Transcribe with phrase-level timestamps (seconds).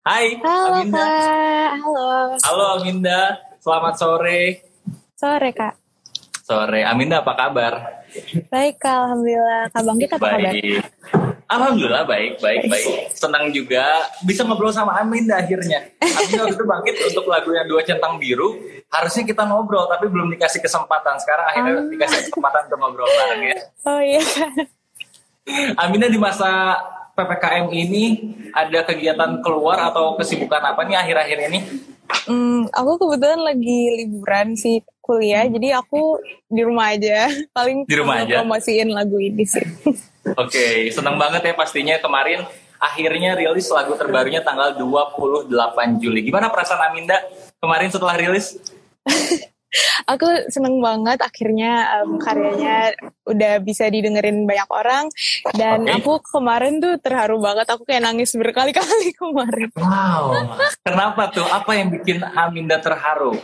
[0.00, 0.96] Hai, Halo Aminda.
[1.04, 2.08] Kak, halo.
[2.40, 3.20] Halo Aminda,
[3.60, 4.40] selamat sore.
[5.12, 5.76] Sore Kak.
[6.40, 7.72] Sore, Aminda apa kabar?
[8.48, 9.68] Baik Kak, Alhamdulillah.
[9.68, 10.40] Kak Bangkit apa kabar?
[10.40, 10.80] Baik.
[11.50, 12.86] Alhamdulillah baik, baik, baik.
[13.12, 13.84] Senang juga
[14.24, 15.84] bisa ngobrol sama Aminda akhirnya.
[16.00, 18.56] Aminda waktu itu bangkit untuk lagu yang dua centang biru.
[18.88, 21.20] Harusnya kita ngobrol, tapi belum dikasih kesempatan.
[21.20, 21.90] Sekarang akhirnya Ah.
[21.92, 23.56] dikasih kesempatan untuk ngobrol bareng ya.
[23.84, 24.22] Oh iya.
[25.76, 26.78] Aminda di masa
[27.20, 28.04] PPKM ini
[28.56, 31.60] ada kegiatan keluar atau kesibukan apa nih akhir-akhir ini?
[32.26, 37.28] Hmm, aku kebetulan lagi liburan sih kuliah, jadi aku di rumah aja.
[37.56, 38.40] Paling Di rumah aja?
[38.40, 39.62] promosiin lagu ini sih.
[40.42, 42.44] Oke, senang banget ya pastinya kemarin
[42.80, 45.50] akhirnya rilis lagu terbarunya tanggal 28
[46.00, 46.24] Juli.
[46.24, 47.20] Gimana perasaan Aminda
[47.60, 48.56] kemarin setelah rilis?
[50.06, 52.94] aku seneng banget akhirnya em, karyanya
[53.26, 55.04] udah bisa didengerin banyak orang.
[55.54, 55.94] Dan Oke.
[56.02, 57.66] aku kemarin tuh terharu banget.
[57.70, 59.70] Aku kayak nangis berkali-kali kemarin.
[59.78, 61.46] Wow, kenapa tuh?
[61.46, 63.38] Apa yang bikin Aminda terharu?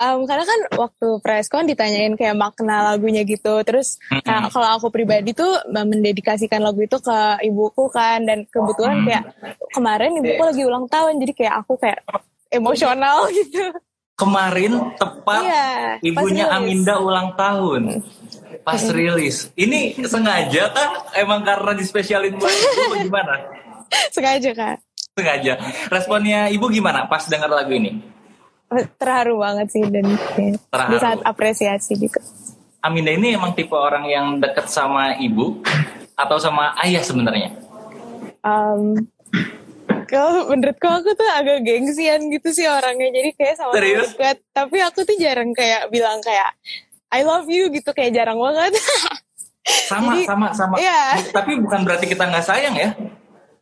[0.00, 5.36] Um, karena kan waktu preskon ditanyain kayak makna lagunya gitu, terus kayak kalau aku pribadi
[5.36, 9.36] tuh uh, mendedikasikan lagu itu ke ibuku kan, dan kebetulan kayak
[9.76, 12.00] kemarin ibuku lagi ulang tahun, jadi kayak aku kayak
[12.48, 13.76] emosional gitu.
[14.20, 15.64] Kemarin tepat Iya,
[15.96, 16.56] pas ibunya rilis.
[16.60, 18.04] Aminda ulang tahun.
[18.60, 19.48] Pas rilis.
[19.56, 21.16] Ini sengaja kah?
[21.16, 23.40] Emang karena dispesialin buat ibu gimana?
[24.14, 24.76] Sengaja kak,
[25.16, 25.56] Sengaja.
[25.88, 28.20] Responnya ibu gimana pas dengar lagu ini?
[29.02, 30.06] terharu banget sih dan
[30.70, 30.90] Terharu.
[30.94, 32.22] di saat apresiasi gitu.
[32.78, 35.58] Aminda ini emang tipe orang yang deket sama ibu
[36.14, 37.50] atau sama ayah sebenarnya?
[38.46, 38.94] Um,
[40.10, 44.10] kalau menurutku aku tuh agak gengsian gitu sih orangnya, jadi kayak sama Serius?
[44.12, 46.50] dekat, tapi aku tuh jarang kayak bilang kayak
[47.08, 48.74] I love you gitu kayak jarang banget.
[49.86, 50.74] Sama, Jadi, sama, sama.
[50.76, 51.14] iya.
[51.30, 52.90] Tapi bukan berarti kita nggak sayang ya.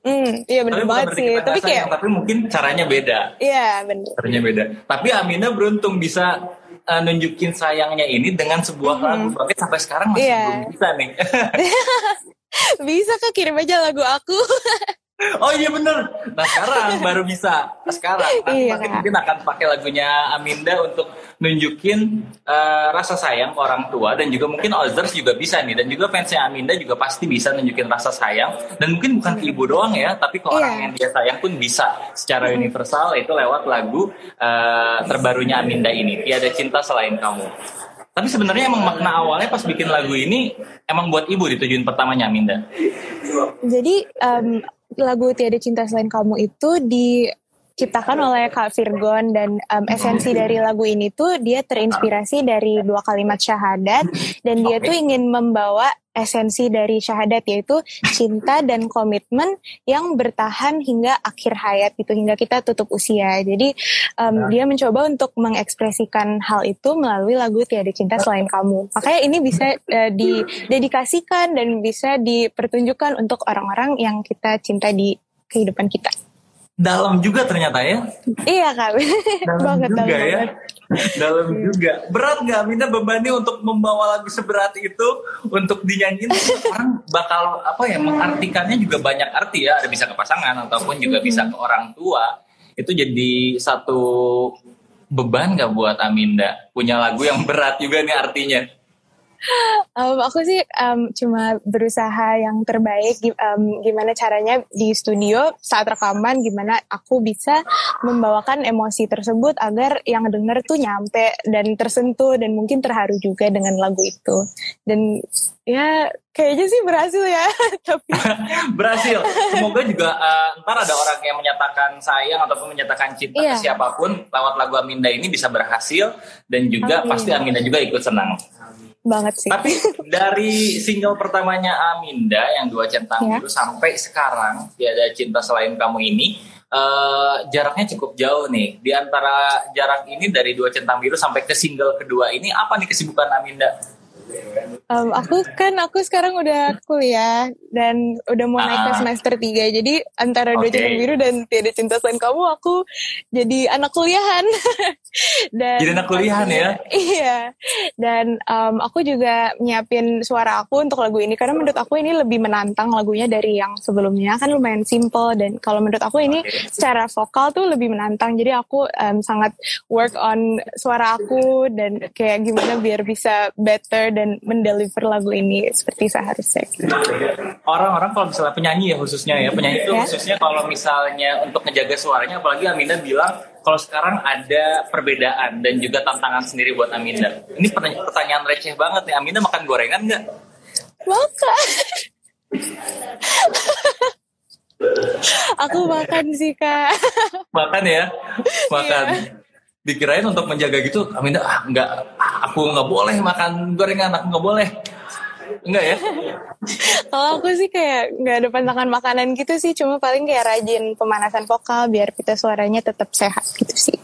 [0.00, 1.26] Hmm, iya bener Tapi bukan banget sih.
[1.26, 3.18] kita Tapi sayang, kayak, tapi mungkin caranya beda.
[3.36, 4.12] iya bener.
[4.14, 4.62] Caranya beda.
[4.86, 6.48] Tapi Aminda beruntung bisa
[6.82, 9.26] uh, nunjukin sayangnya ini dengan sebuah lagu.
[9.32, 10.40] Berarti sampai sekarang masih Iya.
[10.40, 11.08] belum bisa nih.
[12.88, 14.38] Bisa kak kirim aja lagu aku.
[15.18, 15.96] oh iya bener.
[16.30, 17.74] Nah sekarang baru bisa.
[17.88, 18.22] Sekarang.
[18.22, 18.90] Nanti Iya, Kak.
[19.02, 21.98] mungkin akan pakai lagunya Aminda untuk nunjukin
[22.42, 26.06] uh, rasa sayang ke orang tua dan juga mungkin others juga bisa nih dan juga
[26.06, 30.14] fansnya Aminda juga pasti bisa nunjukin rasa sayang dan mungkin bukan ke ibu doang ya
[30.14, 30.80] tapi ke orang Iya.
[30.80, 36.50] yang dia sayang pun bisa secara universal itu lewat lagu uh, terbarunya Aminda ini tiada
[36.50, 37.46] cinta selain kamu
[38.10, 40.50] tapi sebenarnya emang makna awalnya pas bikin lagu ini
[40.84, 42.66] emang buat ibu ditujuin pertamanya Aminda
[43.60, 44.58] Jadi em,
[44.98, 46.70] lagu Tiada Cinta Selain Kamu itu
[47.78, 53.06] diciptakan oleh Kak Virgon dan em, esensi dari lagu ini tuh dia terinspirasi dari dua
[53.06, 54.10] kalimat syahadat
[54.42, 57.78] dan dia tuh ingin membawa esensi dari syahadat yaitu
[58.10, 59.54] cinta dan komitmen
[59.86, 63.38] yang bertahan hingga akhir hayat gitu hingga kita tutup usia.
[63.46, 63.78] Jadi
[64.18, 68.90] em, dia mencoba untuk mengekspresikan hal itu melalui lagu Tiada Cinta Selain Kamu.
[68.90, 75.14] Makanya ini bisa eh, didedikasikan dan bisa dipertunjukkan untuk orang-orang yang kita cinta di
[75.46, 76.27] kehidupan kita.
[76.78, 78.06] Dalam juga ternyata ya.
[78.46, 78.90] Iya kak,
[79.42, 80.38] dalam banget juga dalam ya.
[80.38, 80.50] banget.
[81.18, 81.92] dalam juga.
[82.08, 85.08] Berat nggak Aminda bebannya untuk membawa lagu seberat itu
[85.50, 86.30] untuk dinyanyiin?
[86.70, 89.82] Orang bakal apa ya mengartikannya juga banyak arti ya.
[89.82, 92.46] Ada bisa ke pasangan ataupun juga bisa ke orang tua.
[92.78, 94.00] Itu jadi satu
[95.10, 96.70] beban nggak buat Aminda?
[96.70, 98.77] Punya lagu yang berat juga nih artinya
[99.94, 106.42] Um, aku sih um, cuma berusaha yang terbaik um, gimana caranya di studio saat rekaman
[106.42, 107.62] gimana aku bisa
[108.02, 113.78] membawakan emosi tersebut agar yang denger tuh nyampe dan tersentuh dan mungkin terharu juga dengan
[113.78, 114.36] lagu itu
[114.86, 115.22] dan
[115.68, 117.46] ya kayaknya sih berhasil ya
[117.88, 118.12] tapi
[118.78, 119.18] berhasil
[119.52, 123.54] semoga juga eh, ntar ada orang yang menyatakan sayang ataupun menyatakan cinta Iya.
[123.54, 126.14] ke siapa pun lewat lagu Aminda ini bisa berhasil
[126.48, 127.10] dan juga Amin.
[127.12, 128.38] pasti Aminda juga ikut senang
[129.02, 129.70] banget sih Tapi
[130.08, 133.38] dari single pertamanya Aminda yang dua centang Ya.
[133.38, 136.26] biru sampai sekarang tiada cinta selain kamu ini
[136.68, 138.76] eh, jaraknya cukup jauh nih.
[138.84, 142.88] Di antara jarak ini dari dua centang biru sampai ke single kedua ini apa nih
[142.88, 143.72] kesibukan Aminda?
[144.88, 148.96] Um, aku kan aku sekarang udah kuliah dan udah mau naik ke Ah.
[148.96, 150.72] semester 3 jadi antara dua Oke.
[150.72, 152.88] cinta biru dan tiada cinta selain kamu aku
[153.28, 154.44] jadi anak kuliahan
[155.60, 156.70] dan Jadi anak kuliahan ya?
[156.90, 157.38] iya
[157.96, 162.40] dan um, aku juga nyiapin suara aku untuk lagu ini karena menurut aku ini lebih
[162.40, 166.72] menantang lagunya dari yang sebelumnya kan lumayan simple dan kalau menurut aku ini Oke.
[166.72, 169.52] secara vokal tuh lebih menantang jadi aku um, sangat
[169.88, 176.10] work on suara aku dan kayak gimana biar bisa better dan mendeliver lagu ini seperti
[176.10, 176.66] seharusnya.
[177.62, 180.02] Orang-orang kalau misalnya penyanyi ya khususnya ya penyanyi itu ya.
[180.02, 186.02] khususnya kalau misalnya untuk menjaga suaranya, apalagi Aminda bilang kalau sekarang ada perbedaan dan juga
[186.02, 187.46] tantangan sendiri buat Aminda.
[187.54, 189.14] Ini pertanyaan receh banget nih.
[189.14, 190.22] Aminda makan gorengan nggak?
[191.06, 191.64] Makan.
[195.62, 196.94] Aku makan sih kak.
[197.54, 198.04] Makan ya,
[198.70, 199.06] makan.
[199.14, 199.37] Yeah
[199.88, 201.88] dikirain untuk menjaga gitu Aminda ah nggak
[202.52, 204.68] aku nggak boleh makan gorengan aku nggak boleh.
[205.64, 205.96] Enggak ya?
[207.10, 211.48] Kalau aku sih kayak nggak ada pantangan makanan gitu sih cuma paling kayak rajin pemanasan
[211.48, 213.96] vokal biar kita suaranya tetap sehat gitu sih.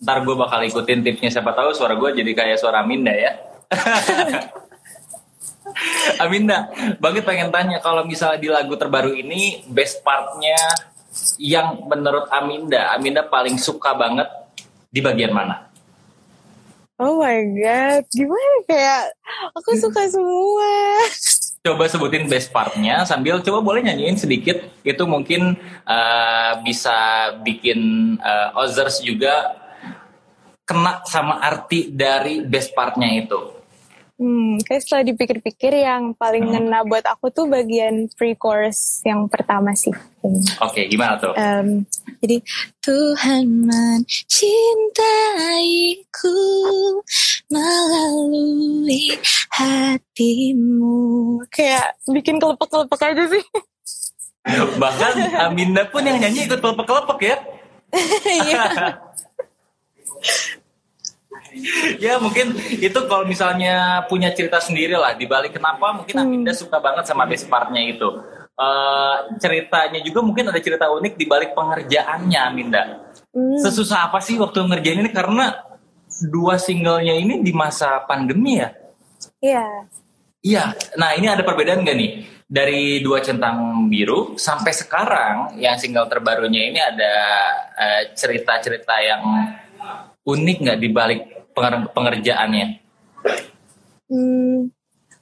[0.00, 3.34] Ntar gue bakal ikutin tipsnya siapa tahu suara gue jadi kayak suara Aminda ya.
[6.22, 10.58] Aminda, banget pengen tanya kalau misalnya di lagu terbaru ini best partnya
[11.38, 14.26] yang menurut Aminda, Aminda paling suka banget
[14.90, 15.70] di bagian mana?
[17.00, 19.16] Oh my god, gimana kayak
[19.56, 21.00] aku suka semua.
[21.64, 24.60] Coba sebutin best partnya sambil coba boleh nyanyiin sedikit.
[24.84, 25.56] Itu mungkin
[25.88, 26.96] uh, bisa
[27.40, 27.80] bikin
[28.20, 29.56] uh, Ozers juga
[30.68, 33.59] kena sama arti dari best partnya itu.
[34.20, 36.52] Hmm, kayak setelah dipikir-pikir yang paling hmm.
[36.68, 39.96] ngena buat aku tuh bagian pre-chorus yang pertama sih.
[40.20, 41.32] Oke, okay, gimana tuh?
[41.32, 41.88] Um,
[42.20, 42.44] jadi
[42.84, 45.00] Tuhan mencintaiku
[47.48, 49.16] melalui
[49.56, 51.00] hatimu.
[51.48, 53.44] Kayak bikin kelepek-kelepek aja sih.
[54.84, 55.12] Bahkan
[55.48, 57.36] Aminda pun yang nyanyi ikut kelepek-kelepek ya.
[58.28, 58.62] Iya.
[62.04, 66.24] ya mungkin itu kalau misalnya punya cerita sendiri lah di balik kenapa mungkin hmm.
[66.26, 68.08] Aminda suka banget sama best partnya itu.
[68.60, 72.82] Uh, ceritanya juga mungkin ada cerita unik di balik pengerjaannya Aminda.
[73.32, 73.56] Hmm.
[73.56, 75.56] Sesusah apa sih waktu ngerjain ini karena
[76.28, 78.68] dua singlenya ini di masa pandemi ya?
[79.40, 79.66] Iya.
[80.40, 80.64] Iya.
[81.00, 82.12] Nah ini ada perbedaan gak nih
[82.50, 87.14] dari dua centang biru sampai sekarang yang single terbarunya ini ada
[87.78, 89.22] eh, cerita-cerita uh, yang
[90.26, 90.88] unik nggak di
[91.60, 92.66] balik pengerjaannya?
[94.10, 94.74] Hmm,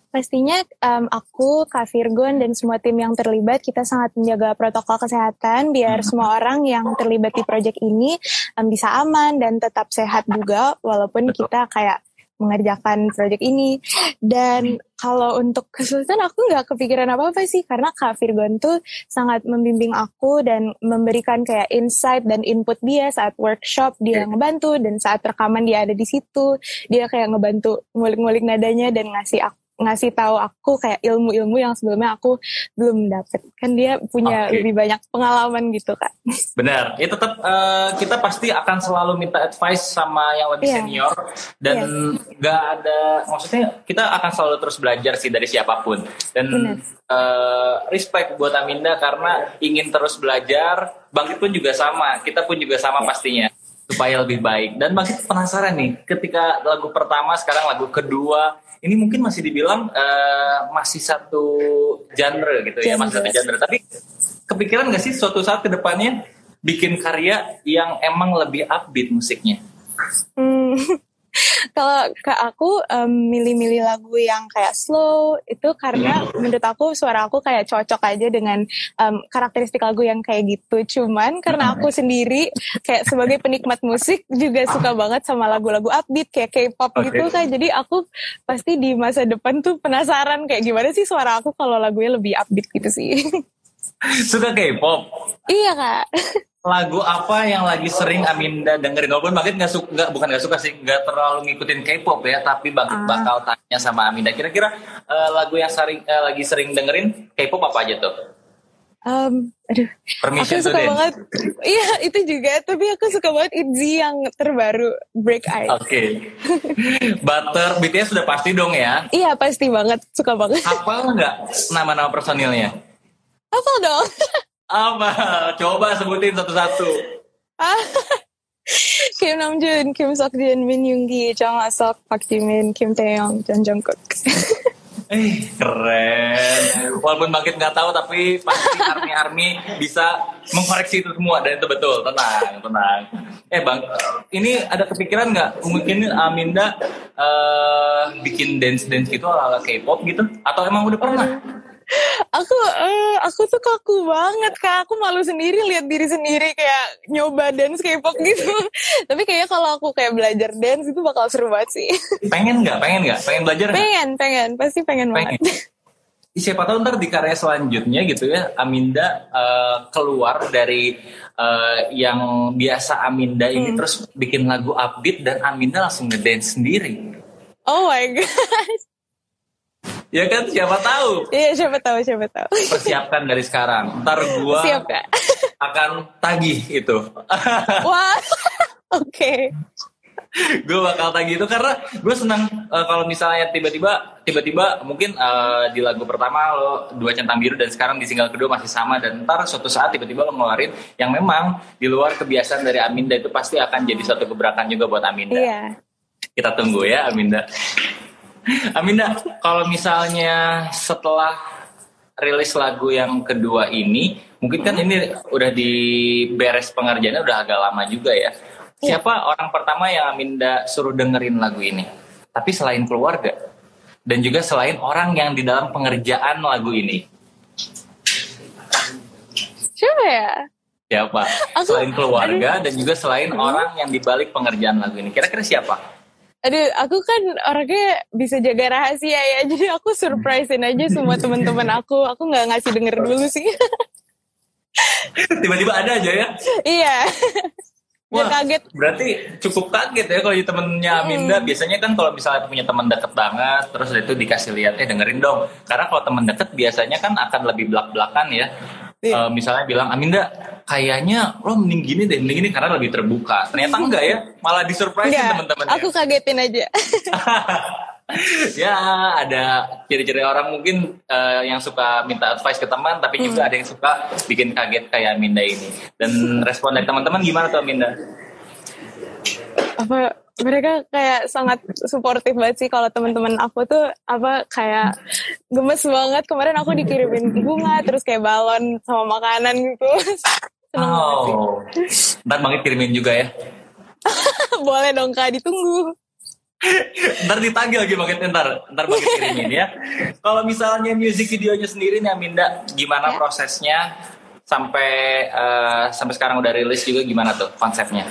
[0.08, 5.76] pastinya um, aku, Kak Virgon, dan semua tim yang terlibat, kita sangat menjaga protokol kesehatan
[5.76, 6.06] biar hmm.
[6.08, 8.16] semua orang yang terlibat di proyek ini
[8.56, 11.44] um, bisa aman dan tetap sehat juga, walaupun Betul.
[11.44, 12.00] kita kayak
[12.38, 13.82] mengerjakan proyek ini.
[14.18, 19.94] Dan kalau untuk kesulitan aku nggak kepikiran apa-apa sih karena Kak Virgon tuh sangat membimbing
[19.94, 25.62] aku dan memberikan kayak insight dan input dia saat workshop dia ngebantu dan saat rekaman
[25.62, 26.58] dia ada di situ
[26.90, 32.18] dia kayak ngebantu ngulik-ngulik nadanya dan ngasih aku ngasih tahu aku kayak ilmu-ilmu yang sebelumnya
[32.18, 32.34] aku
[32.74, 34.58] belum dapet kan dia punya okay.
[34.58, 36.10] lebih banyak pengalaman gitu kak
[36.58, 40.76] benar ya tetap uh, kita pasti akan selalu minta advice sama yang lebih yeah.
[40.82, 41.14] senior
[41.62, 42.34] dan yeah.
[42.42, 46.02] gak ada maksudnya kita akan selalu terus belajar sih dari siapa pun
[46.34, 46.46] dan
[47.06, 52.74] uh, respect buat Aminda karena ingin terus belajar Bangkit pun juga sama kita pun juga
[52.82, 53.06] sama yeah.
[53.06, 53.46] pastinya
[53.88, 59.20] supaya lebih baik dan Bangkit penasaran nih ketika lagu pertama sekarang lagu kedua ini mungkin
[59.24, 61.44] masih dibilang uh, masih satu
[62.14, 63.56] genre gitu ya, masih satu genre.
[63.58, 63.78] Tapi
[64.48, 66.24] kepikiran gak sih suatu saat ke depannya
[66.62, 69.62] bikin karya yang emang lebih upbeat musiknya?
[70.38, 70.78] Hmm,
[71.76, 77.42] kalau ke aku um, milih-milih lagu yang kayak slow itu karena menurut aku suara aku
[77.42, 78.64] kayak cocok aja dengan
[79.00, 80.98] um, karakteristik lagu yang kayak gitu.
[80.98, 82.50] Cuman karena aku sendiri
[82.82, 87.12] kayak sebagai penikmat musik juga suka banget sama lagu-lagu upbeat kayak K-pop okay.
[87.12, 87.44] gitu kan.
[87.48, 88.06] Jadi aku
[88.44, 92.66] pasti di masa depan tuh penasaran kayak gimana sih suara aku kalau lagunya lebih upbeat
[92.72, 93.24] gitu sih.
[94.30, 95.10] Suka K-pop?
[95.48, 96.06] Iya kak
[96.68, 100.56] lagu apa yang lagi sering Aminda dengerin walaupun Bangkit nggak suka nggak bukan nggak suka
[100.60, 103.06] sih nggak terlalu ngikutin K-pop ya tapi Bangkit uh.
[103.08, 104.76] bakal tanya sama Aminda kira-kira
[105.08, 108.14] uh, lagu yang sering uh, lagi sering dengerin K-pop apa aja tuh?
[109.08, 109.88] Um, aduh,
[110.20, 111.14] Permission aku suka banget.
[111.72, 115.70] Iya itu juga, tapi aku suka banget ITZY yang terbaru Break Ice.
[115.70, 115.86] Oke.
[115.86, 116.06] Okay.
[117.22, 119.06] Butter BTS sudah pasti dong ya?
[119.14, 120.60] Iya pasti banget, suka banget.
[120.66, 121.34] Apa nggak
[121.70, 122.74] nama-nama personilnya?
[123.48, 124.06] Apa dong?
[124.68, 125.10] Apa?
[125.56, 126.88] Coba sebutin satu-satu.
[129.18, 133.96] Kim Namjoon, Kim Seokjin, Min Yoongi, Jang Asok, Park Jimin, Kim Taeyong, Jung Jungkook.
[135.08, 137.00] eh keren.
[137.00, 139.48] Walaupun Bangkit nggak tahu tapi pasti Army Army
[139.80, 142.04] bisa mengkoreksi itu semua dan itu betul.
[142.04, 143.00] Tenang, tenang.
[143.48, 143.80] Eh bang,
[144.36, 146.76] ini ada kepikiran nggak mungkin Aminda
[147.16, 150.28] uh, bikin dance dance gitu ala ala K-pop gitu?
[150.44, 151.40] Atau emang udah pernah?
[152.38, 154.86] Aku uh, aku tuh kaku banget kak.
[154.86, 158.46] Aku malu sendiri lihat diri sendiri kayak nyoba dance K-pop gitu.
[159.10, 161.88] Tapi kayaknya kalau aku kayak belajar dance itu bakal seru banget sih.
[162.32, 162.78] Pengen nggak?
[162.78, 163.20] Pengen nggak?
[163.26, 163.76] Pengen belajar gak?
[163.76, 164.48] pengen pengen.
[164.54, 165.40] Pasti pengen, pengen.
[166.38, 170.94] banget siapa tahu ntar di karya selanjutnya gitu ya Aminda uh, keluar dari
[171.34, 173.78] uh, yang biasa Aminda ini hmm.
[173.80, 177.18] terus bikin lagu upbeat dan Aminda langsung ngedance sendiri.
[177.66, 178.78] Oh my god
[180.08, 181.28] Ya kan siapa tahu.
[181.28, 182.48] Iya siapa tahu siapa tahu.
[182.48, 184.00] Persiapkan dari sekarang.
[184.00, 185.04] Ntar gua Siap, Kak.
[185.60, 186.96] akan tagih itu.
[187.84, 188.16] Wah.
[188.96, 189.04] Oke.
[189.12, 189.40] Okay.
[190.38, 195.80] gue bakal tagih itu karena gue senang uh, kalau misalnya tiba-tiba tiba-tiba mungkin uh, di
[195.80, 199.40] lagu pertama lo dua centang biru dan sekarang di single kedua masih sama dan ntar
[199.48, 203.88] suatu saat tiba-tiba lo ngeluarin yang memang di luar kebiasaan dari Aminda itu pasti akan
[203.88, 205.40] jadi suatu gebrakan juga buat Aminda.
[205.40, 205.60] Iya.
[206.36, 207.48] Kita tunggu ya Aminda.
[208.72, 209.12] Aminda,
[209.44, 211.36] kalau misalnya setelah
[212.18, 215.72] rilis lagu yang kedua ini, mungkin kan ini udah di
[216.34, 218.32] beres pengerjaannya udah agak lama juga ya.
[218.78, 218.98] Iya.
[218.98, 221.84] Siapa orang pertama yang Aminda suruh dengerin lagu ini?
[222.30, 223.34] Tapi selain keluarga
[224.06, 227.04] dan juga selain orang yang di dalam pengerjaan lagu ini.
[229.78, 230.32] Siapa ya?
[230.88, 231.22] Siapa?
[231.60, 232.64] Aku, selain keluarga aduh.
[232.64, 235.12] dan juga selain orang yang dibalik pengerjaan lagu ini.
[235.12, 235.97] Kira-kira siapa?
[236.38, 242.06] Aduh, aku kan orangnya bisa jaga rahasia ya, jadi aku surprisein aja semua teman-teman aku.
[242.14, 243.46] Aku nggak ngasih denger dulu sih.
[245.42, 246.26] Tiba-tiba ada aja ya?
[246.62, 246.96] Iya.
[248.08, 248.72] Wah, kaget.
[248.72, 251.36] Berarti cukup kaget ya kalau di temennya Aminda.
[251.42, 251.44] Hmm.
[251.44, 255.44] Biasanya kan kalau misalnya punya teman deket banget, terus itu dikasih lihat, eh dengerin dong.
[255.68, 258.48] Karena kalau teman deket biasanya kan akan lebih belak-belakan ya.
[258.98, 260.26] Uh, misalnya bilang Aminda
[260.66, 263.46] kayaknya lo mending gini deh mending gini karena lebih terbuka.
[263.46, 266.66] Ternyata enggak ya malah disurprise teman-teman aku kagetin aja.
[268.56, 268.72] Ya
[269.20, 273.48] ada ciri-ciri orang mungkin uh, yang suka minta advice ke teman tapi juga hmm.
[273.52, 273.90] ada yang suka
[274.24, 275.68] bikin kaget kayak Aminda ini.
[276.00, 277.92] Dan respon dari teman-teman gimana tuh Aminda
[279.78, 284.94] apa mereka kayak sangat suportif banget sih kalau teman-teman aku tuh apa kayak
[285.50, 286.24] gemes banget.
[286.30, 289.90] Kemarin aku dikirimin bunga terus kayak balon sama makanan gitu.
[290.74, 291.64] Seneng oh.
[292.28, 293.26] ntar banget kirimin juga ya.
[294.68, 295.96] Boleh dong kak ditunggu.
[297.26, 299.66] Ntar ditagih lagi banget ntar ntar banget kirimin ya.
[300.22, 303.16] Kalau misalnya music videonya sendiri nih Aminda gimana ya.
[303.18, 303.78] prosesnya?
[304.48, 308.08] Sampai uh, sampai sekarang udah rilis juga gimana tuh konsepnya?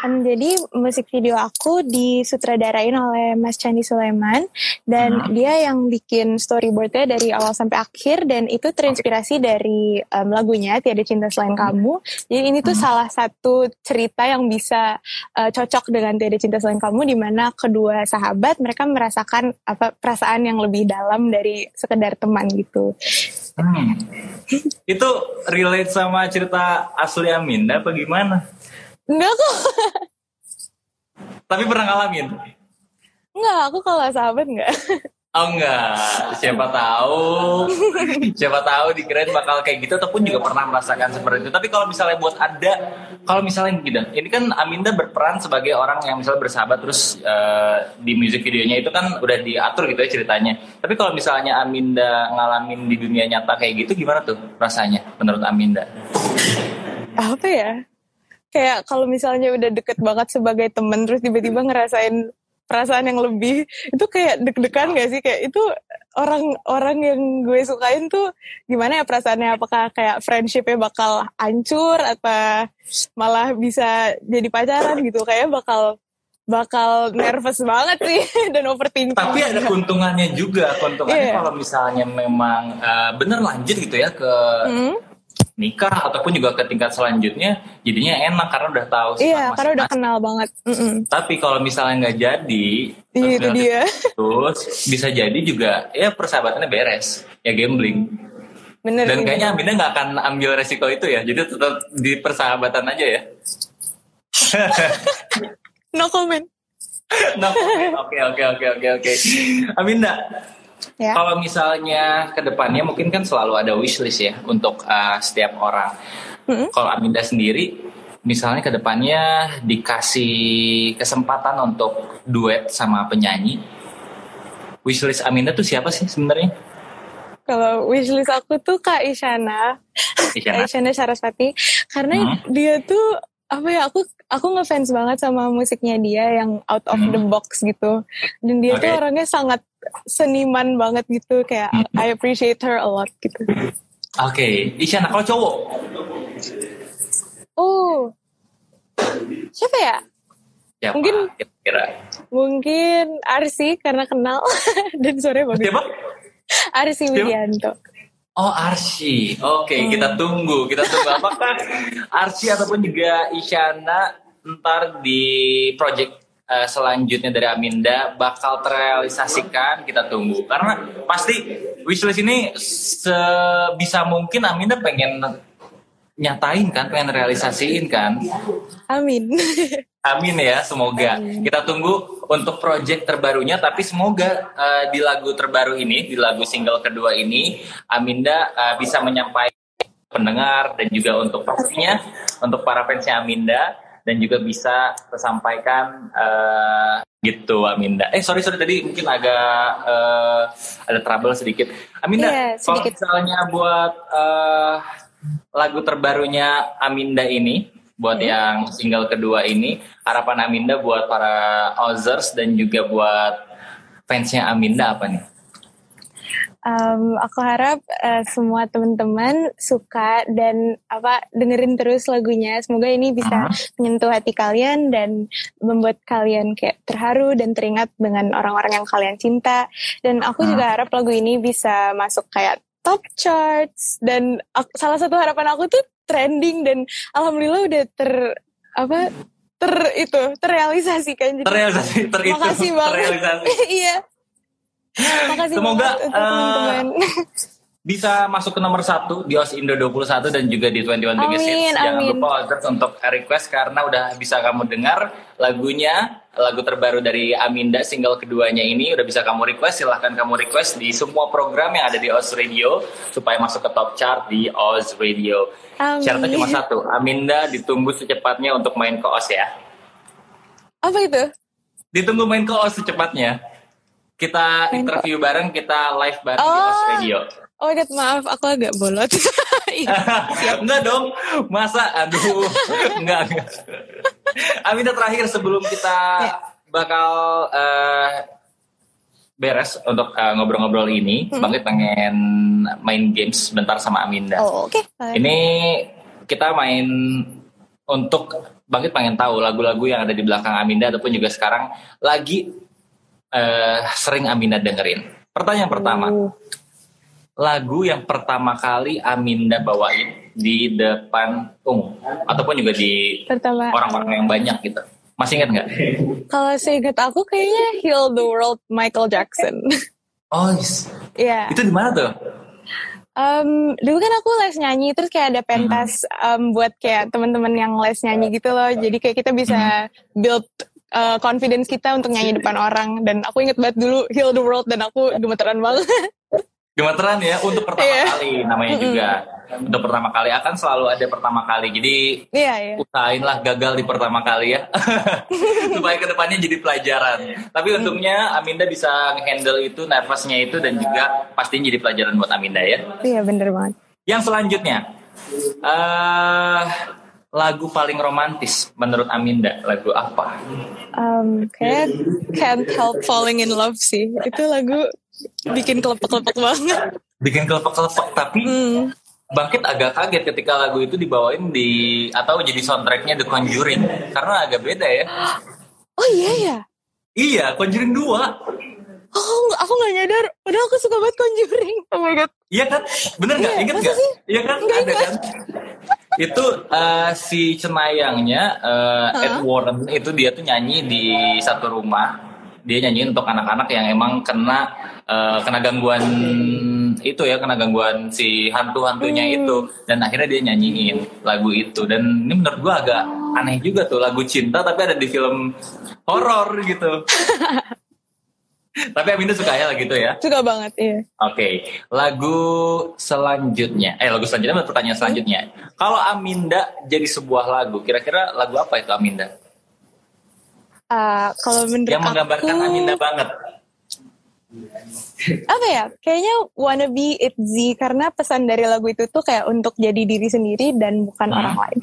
[0.00, 4.48] Um, jadi musik video aku disutradarain oleh Mas Chandi Sulaiman
[4.88, 5.32] dan hmm.
[5.36, 9.44] dia yang bikin storyboardnya dari awal sampai akhir dan itu terinspirasi okay.
[9.44, 11.60] dari um, lagunya Tiada Cinta Selain hmm.
[11.60, 11.92] Kamu.
[12.32, 12.82] Jadi ini tuh hmm.
[12.82, 14.96] salah satu cerita yang bisa
[15.36, 20.48] uh, cocok dengan Tiada Cinta Selain Kamu di mana kedua sahabat mereka merasakan apa perasaan
[20.48, 22.96] yang lebih dalam dari sekedar teman gitu.
[23.60, 24.00] Hmm.
[24.88, 25.08] Itu
[25.52, 28.48] relate sama cerita asli Aminda apa gimana?
[29.06, 29.54] Enggak kok.
[31.48, 32.26] Tapi pernah ngalamin?
[33.30, 34.74] Enggak, aku kalau sahabat enggak.
[35.30, 35.94] Oh enggak,
[36.42, 37.22] siapa tahu,
[38.34, 41.54] siapa tahu dikirain bakal kayak gitu ataupun juga pernah merasakan seperti itu.
[41.54, 42.72] Tapi kalau misalnya buat ada,
[43.22, 48.18] kalau misalnya gitu, ini kan Aminda berperan sebagai orang yang misalnya bersahabat terus uh, di
[48.18, 50.58] music videonya itu kan udah diatur gitu ya ceritanya.
[50.82, 55.86] Tapi kalau misalnya Aminda ngalamin di dunia nyata kayak gitu, gimana tuh rasanya menurut Aminda?
[57.14, 57.86] Apa ya?
[58.50, 62.34] Kayak kalau misalnya udah deket banget sebagai temen terus tiba-tiba ngerasain
[62.70, 65.58] perasaan yang lebih itu kayak deg-degan gak sih kayak itu
[66.14, 68.30] orang-orang yang gue sukain tuh
[68.70, 72.70] gimana ya perasaannya apakah kayak friendshipnya bakal hancur atau
[73.18, 75.98] malah bisa jadi pacaran gitu kayak bakal
[76.50, 78.22] bakal nervous banget sih
[78.54, 79.14] dan overthinking.
[79.14, 81.36] Tapi ada keuntungannya juga, keuntungannya yeah.
[81.38, 84.34] kalau misalnya memang uh, bener lanjut gitu ya ke
[84.66, 85.09] hmm?
[85.60, 90.16] Nikah ataupun juga ke tingkat selanjutnya jadinya enak karena udah tahu iya karena udah kenal
[90.16, 90.48] banget.
[90.64, 90.92] Mm -mm.
[91.04, 92.68] tapi kalau misalnya nggak jadi
[93.12, 93.84] iya, itu dia.
[94.16, 98.08] terus bisa jadi juga ya persahabatannya beres ya gambling.
[98.80, 103.04] Bener, dan kayaknya Aminah nggak akan ambil resiko itu ya jadi tetap di persahabatan aja
[103.04, 103.20] ya.
[105.90, 106.46] No comment.
[107.42, 107.92] No comment.
[108.06, 109.12] Oke oke oke oke oke.
[109.76, 110.14] Aminda
[110.96, 111.12] Ya.
[111.16, 115.92] Kalau misalnya ke depannya mungkin kan selalu ada wishlist ya untuk uh, setiap orang.
[116.48, 116.68] Mm-hmm.
[116.72, 117.78] Kalau Aminda sendiri,
[118.24, 123.60] misalnya ke depannya dikasih kesempatan untuk duet sama penyanyi,
[124.84, 126.52] wishlist Aminda tuh siapa sih sebenarnya?
[127.44, 129.80] Kalau wishlist aku tuh Kak Isyana,
[130.38, 131.50] Isyana, Isyana Saraswati,
[131.90, 132.54] karena hmm.
[132.54, 133.18] dia tuh
[133.50, 137.10] apa ya aku aku ngefans banget sama musiknya dia yang out of hmm.
[137.10, 138.06] the box gitu
[138.38, 138.86] dan dia okay.
[138.86, 139.60] tuh orangnya sangat
[140.04, 141.86] seniman banget gitu kayak Hmm.
[141.94, 143.42] I appreciate her a lot gitu.
[144.18, 145.54] Oke, Isyana kalau cowok
[147.54, 148.08] Oh,
[149.50, 149.96] siapa ya?
[150.78, 150.94] siapa?
[150.94, 151.84] Mungkin- kira-kira.
[152.28, 154.40] Mungkin Arsi karena kenal
[155.02, 155.60] dan sore bagus.
[155.60, 155.82] Siapa?
[156.72, 157.14] Arsi Siapa?
[157.14, 157.72] Widianto.
[158.32, 161.50] Oh Arsy, oke kita tunggu, kita tunggu apakah
[162.10, 165.20] Arsy ataupun juga Isyana ntar di
[165.74, 171.38] project eh, selanjutnya dari Aminda bakal terrealisasikan kita tunggu karena pasti
[171.86, 175.22] wishlist ini sebisa mungkin Aminda pengen
[176.20, 178.20] nyatain kan, pengen realisasiin kan.
[178.92, 179.32] Amin.
[180.00, 181.16] Amin ya, semoga.
[181.16, 186.84] Kita tunggu untuk project terbarunya, tapi semoga eh, di lagu terbaru ini, di lagu single
[186.84, 189.56] kedua ini, Aminda eh, bisa menyampaikan
[190.10, 192.02] pendengar dan juga untuk pastinya
[192.42, 198.08] untuk para fansnya Aminda dan juga bisa tersampaikan eh, gitu Aminda.
[198.16, 200.42] Eh sorry sorry tadi mungkin agak eh,
[200.88, 201.68] ada trouble sedikit.
[202.00, 204.76] Aminda, Iya, kalau misalnya buat eh,
[205.52, 207.68] lagu terbarunya Aminda ini
[208.00, 208.28] buat Hmm.
[208.32, 213.34] yang single kedua ini harapan Aminda buat para Ozers dan juga buat
[214.08, 215.22] fansnya Aminda apa nih?
[216.60, 222.60] Um, aku harap uh, semua teman-teman suka dan apa dengerin terus lagunya.
[222.60, 223.52] Semoga ini bisa Ah.
[223.74, 225.24] menyentuh hati kalian dan
[225.58, 229.72] membuat kalian kayak terharu dan teringat dengan orang-orang yang kalian cinta.
[229.98, 230.48] Dan aku Ah.
[230.48, 235.64] juga harap lagu ini bisa masuk kayak top charts dan aku- salah satu harapan aku
[235.64, 238.12] tuh trending dan alhamdulillah udah ter
[238.72, 239.08] apa
[239.56, 241.40] ter itu terrealisasikan.
[241.40, 242.92] Jadi, Terrealisasi, Makasih banget.
[242.96, 243.46] terrealisasi.
[243.80, 243.96] iya.
[245.00, 246.86] Makasih Semoga, banget eh, teman-teman.
[247.80, 251.72] Bisa masuk ke nomor satu di OS Indo 21 dan juga di 21 Biggest Hits.
[251.80, 252.12] Jangan amin.
[252.12, 258.20] lupa Ozers untuk request karena udah bisa kamu dengar lagunya, lagu terbaru dari Aminda single
[258.20, 259.80] keduanya ini udah bisa kamu request.
[259.80, 262.84] Silahkan kamu request di semua program yang ada di Oz Radio
[263.16, 265.48] supaya masuk ke top chart di Oz Radio.
[265.80, 266.04] Amin.
[266.04, 269.56] Syaratnya cuma satu, Aminda ditunggu secepatnya untuk main ke Oz ya.
[270.84, 271.32] Apa itu?
[271.96, 273.49] Ditunggu main ke Oz secepatnya.
[274.20, 276.68] Kita interview bareng, kita live bareng di Oh.
[276.68, 277.18] Oz Radio.
[277.56, 279.08] Oh god, maaf, aku agak bolot.
[280.60, 281.12] Enggak dong,
[281.48, 282.44] masa aduh,
[283.00, 283.48] enggak, enggak.
[284.62, 286.32] Aminda terakhir sebelum kita Ya.
[286.68, 287.08] bakal
[287.50, 288.08] eh,
[289.36, 292.14] beres untuk eh, ngobrol-ngobrol ini, Bangkit pengen
[292.80, 294.36] main games sebentar sama Aminda.
[294.36, 294.44] Hmm.
[294.44, 294.80] oh, oke.
[295.16, 295.36] Ini
[296.24, 296.86] kita main
[297.84, 302.52] untuk Bangkit pengen tahu lagu-lagu yang ada di belakang Aminda ataupun juga sekarang lagi
[303.30, 305.06] eh, sering Aminda dengerin.
[305.30, 306.30] Pertanyaan pertama, Oh.
[307.34, 314.26] lagu yang pertama kali Aminda bawain di depan umum ataupun juga di Pertama, orang-orang yang
[314.26, 314.82] banyak gitu.
[315.16, 315.68] Masih ingat nggak?
[316.32, 319.56] kalau seingat aku kayaknya Heal the World Michael Jackson.
[320.30, 320.86] Oh, yes.
[321.18, 321.50] Iya.
[321.50, 322.06] itu di mana tuh?
[323.18, 327.74] Em, dulu kan aku les nyanyi terus kayak ada pentas em, buat kayak teman-teman yang
[327.82, 328.70] les nyanyi gitu loh.
[328.70, 330.46] Jadi kayak kita bisa build
[330.90, 334.66] uh, confidence kita untuk nyanyi depan orang dan aku inget banget dulu Heal the World
[334.66, 335.86] dan aku gemeteran banget.
[336.70, 338.04] Gemeteran ya untuk pertama Iya.
[338.08, 339.08] kali namanya juga.
[339.50, 341.68] Untuk pertama kali akan selalu ada pertama kali.
[341.72, 341.96] Jadi
[342.30, 342.74] Iya, iya.
[342.78, 344.70] usahainlah gagal di pertama kali ya
[345.74, 347.18] supaya ke depannya jadi pelajaran
[347.50, 348.86] tapi untungnya Aminda bisa
[349.18, 353.74] handle itu nervousnya itu dan juga pastinya jadi pelajaran buat Aminda ya Iya, bener banget.
[354.04, 354.86] yang selanjutnya
[355.60, 356.62] eh
[357.30, 360.42] lagu paling romantis menurut Aminda lagu apa
[360.90, 361.94] Um, kayak
[362.34, 364.10] Can't Help Falling in Love sih.
[364.20, 364.90] Itu lagu
[365.46, 366.98] bikin kelepek-kelepek banget.
[367.16, 368.90] bikin kelepek-kelepek tapi Hmm.
[369.30, 371.68] Bangkit agak kaget ketika lagu itu dibawain di
[372.10, 373.78] atau jadi soundtracknya The Conjuring
[374.10, 375.04] karena agak beda ya
[375.94, 376.56] Oh iya ya.
[377.14, 378.69] iya Conjuring 2
[379.10, 380.24] Oh, aku nggak nyadar.
[380.40, 381.78] Padahal aku suka banget Conjuring.
[381.90, 382.30] Oh my god.
[382.48, 382.82] Iya kan?
[383.16, 383.52] Bener nggak?
[383.52, 383.96] Iya, Ingat nggak?
[383.96, 384.10] sih?
[384.26, 384.56] Iya kan?
[384.60, 384.98] Nggak Ada ingat.
[385.00, 385.14] kan?
[386.18, 391.02] itu eh, si Cenayangnya eh, Ed Warren itu dia tuh nyanyi di
[391.38, 392.28] satu rumah.
[392.60, 394.68] Dia nyanyi untuk anak-anak yang emang kena
[395.04, 396.04] eh, kena gangguan
[397.00, 399.36] itu ya, kena gangguan si hantu-hantunya Hmm.
[399.38, 399.56] itu.
[399.84, 401.82] Dan akhirnya dia nyanyiin lagu itu.
[401.82, 403.02] Dan ini menurut gua agak
[403.34, 405.50] aneh juga tuh lagu cinta tapi ada di film
[406.04, 406.92] horor gitu.
[408.70, 410.14] tapi Aminda suka ya gitu ya?
[410.22, 410.98] Suka banget, iya.
[411.18, 411.48] Oke,
[411.90, 412.38] lagu
[412.94, 413.98] selanjutnya.
[413.98, 415.40] Eh, lagu selanjutnya pertanyaan selanjutnya.
[415.74, 419.26] Kalau Aminda jadi sebuah lagu, kira-kira lagu apa itu Aminda?
[420.86, 423.28] Ah, kalau menurut Yang menggambarkan aku, Aminda banget.
[425.46, 425.84] apa ya?
[426.00, 430.26] Kayaknya Wanna Be It Z karena pesan dari lagu itu tuh kayak untuk jadi diri
[430.26, 431.38] sendiri dan bukan Hmm.
[431.38, 431.80] orang lain.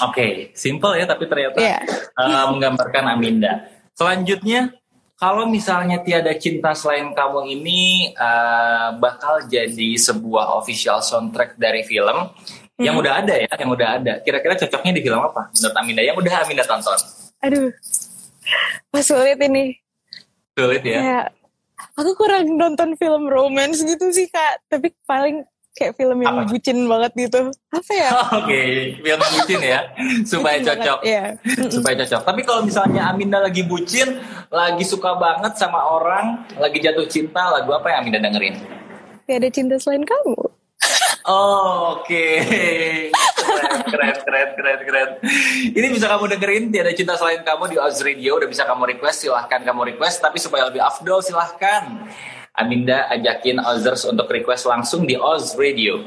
[0.00, 1.78] Oke, simple ya, tapi ternyata Iya.
[2.16, 3.66] eh, menggambarkan Aminda.
[3.92, 4.72] Selanjutnya,
[5.20, 12.32] kalau misalnya tiada cinta selain kamu ini uh, bakal jadi sebuah official soundtrack dari film
[12.32, 12.80] hmm.
[12.80, 14.12] yang udah ada ya, yang udah ada.
[14.24, 16.00] Kira-kira cocoknya di film apa menurut Aminda?
[16.00, 17.00] Yang udah Aminda tonton?
[17.44, 17.68] Aduh,
[18.88, 19.76] pas sulit ini.
[20.56, 20.98] Sulit ya.
[20.98, 21.22] ya
[21.96, 25.44] aku kurang nonton film romance gitu sih kak tapi paling
[25.78, 26.50] kayak film yang apa?
[26.50, 28.98] bucin banget gitu apa ya oke okay.
[28.98, 29.80] film bucin ya
[30.30, 31.24] supaya cocok ya.
[31.74, 34.18] supaya cocok tapi kalau misalnya Aminda lagi bucin
[34.50, 38.56] lagi suka banget sama orang lagi jatuh cinta lagu apa yang Aminda dengerin
[39.30, 40.34] Gak ada cinta selain kamu
[41.28, 43.12] Oh, Oke, okay.
[43.92, 45.08] keren, keren, keren, keren,
[45.76, 48.40] Ini bisa kamu dengerin tiada cinta selain kamu di Oz Radio.
[48.40, 50.24] Udah bisa kamu request, silahkan kamu request.
[50.24, 52.08] Tapi supaya lebih afdol, silahkan
[52.54, 56.02] Aminda ajakin Ozers untuk request langsung di Oz Radio.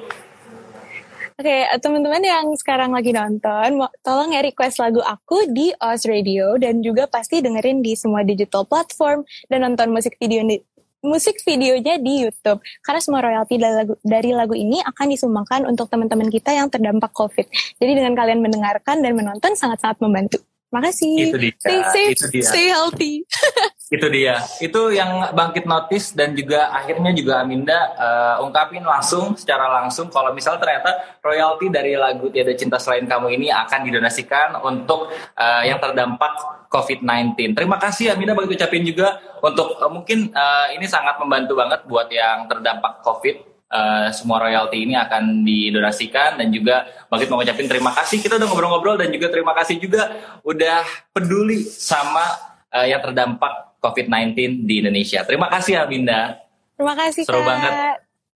[1.33, 6.53] Oke, okay, teman-teman yang sekarang lagi nonton, tolong ya request lagu aku di Oz Radio
[6.61, 10.61] dan juga pasti dengerin di semua digital platform dan nonton musik video di
[11.03, 12.63] musik videonya di YouTube.
[12.85, 17.11] Karena semua royalti dari lagu, dari lagu ini akan disumbangkan untuk teman-teman kita yang terdampak
[17.11, 17.49] COVID.
[17.81, 20.39] Jadi dengan kalian mendengarkan dan menonton sangat-sangat membantu.
[20.73, 21.29] Makasih.
[21.29, 21.53] Itu dia.
[21.61, 22.43] Stay safe, itu dia.
[22.49, 23.13] stay healthy.
[23.95, 24.41] itu dia.
[24.57, 30.33] Itu yang bangkit notice dan juga akhirnya juga Aminda uh, ungkapin langsung secara langsung kalau
[30.33, 35.77] misal ternyata royalti dari lagu Tiada Cinta Selain Kamu ini akan didonasikan untuk uh, yang
[35.77, 37.53] terdampak COVID-19.
[37.53, 42.09] Terima kasih Aminda bagi ucapin juga untuk uh, mungkin uh, ini sangat membantu banget buat
[42.09, 47.91] yang terdampak COVID uh, semua royalti ini akan didonasikan dan juga Bangkit mau ngucapin terima
[47.97, 50.13] kasih kita udah ngobrol-ngobrol dan juga terima kasih juga
[50.45, 52.23] udah peduli sama
[52.69, 55.27] uh, yang terdampak COVID-19 di Indonesia.
[55.27, 56.39] Terima kasih Aminda.
[56.79, 57.47] Terima kasih Seru Kak.
[57.51, 57.73] banget.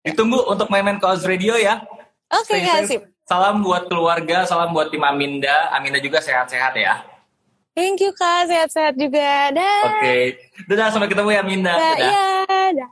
[0.04, 1.80] Ditunggu untuk main-main ke Oz Radio ya.
[2.28, 2.98] Oke, okay, kasih.
[3.24, 5.72] Salam buat keluarga, salam buat tim Aminda.
[5.72, 7.00] Aminda juga sehat-sehat ya.
[7.72, 9.52] Thank you Kak, sehat-sehat juga.
[9.56, 9.80] Dah.
[9.88, 10.00] Oke.
[10.04, 10.22] Okay.
[10.68, 11.74] Dadah, sampai ketemu ya Aminda.
[11.76, 12.10] Dadah.
[12.12, 12.26] Ya,
[12.76, 12.90] dah.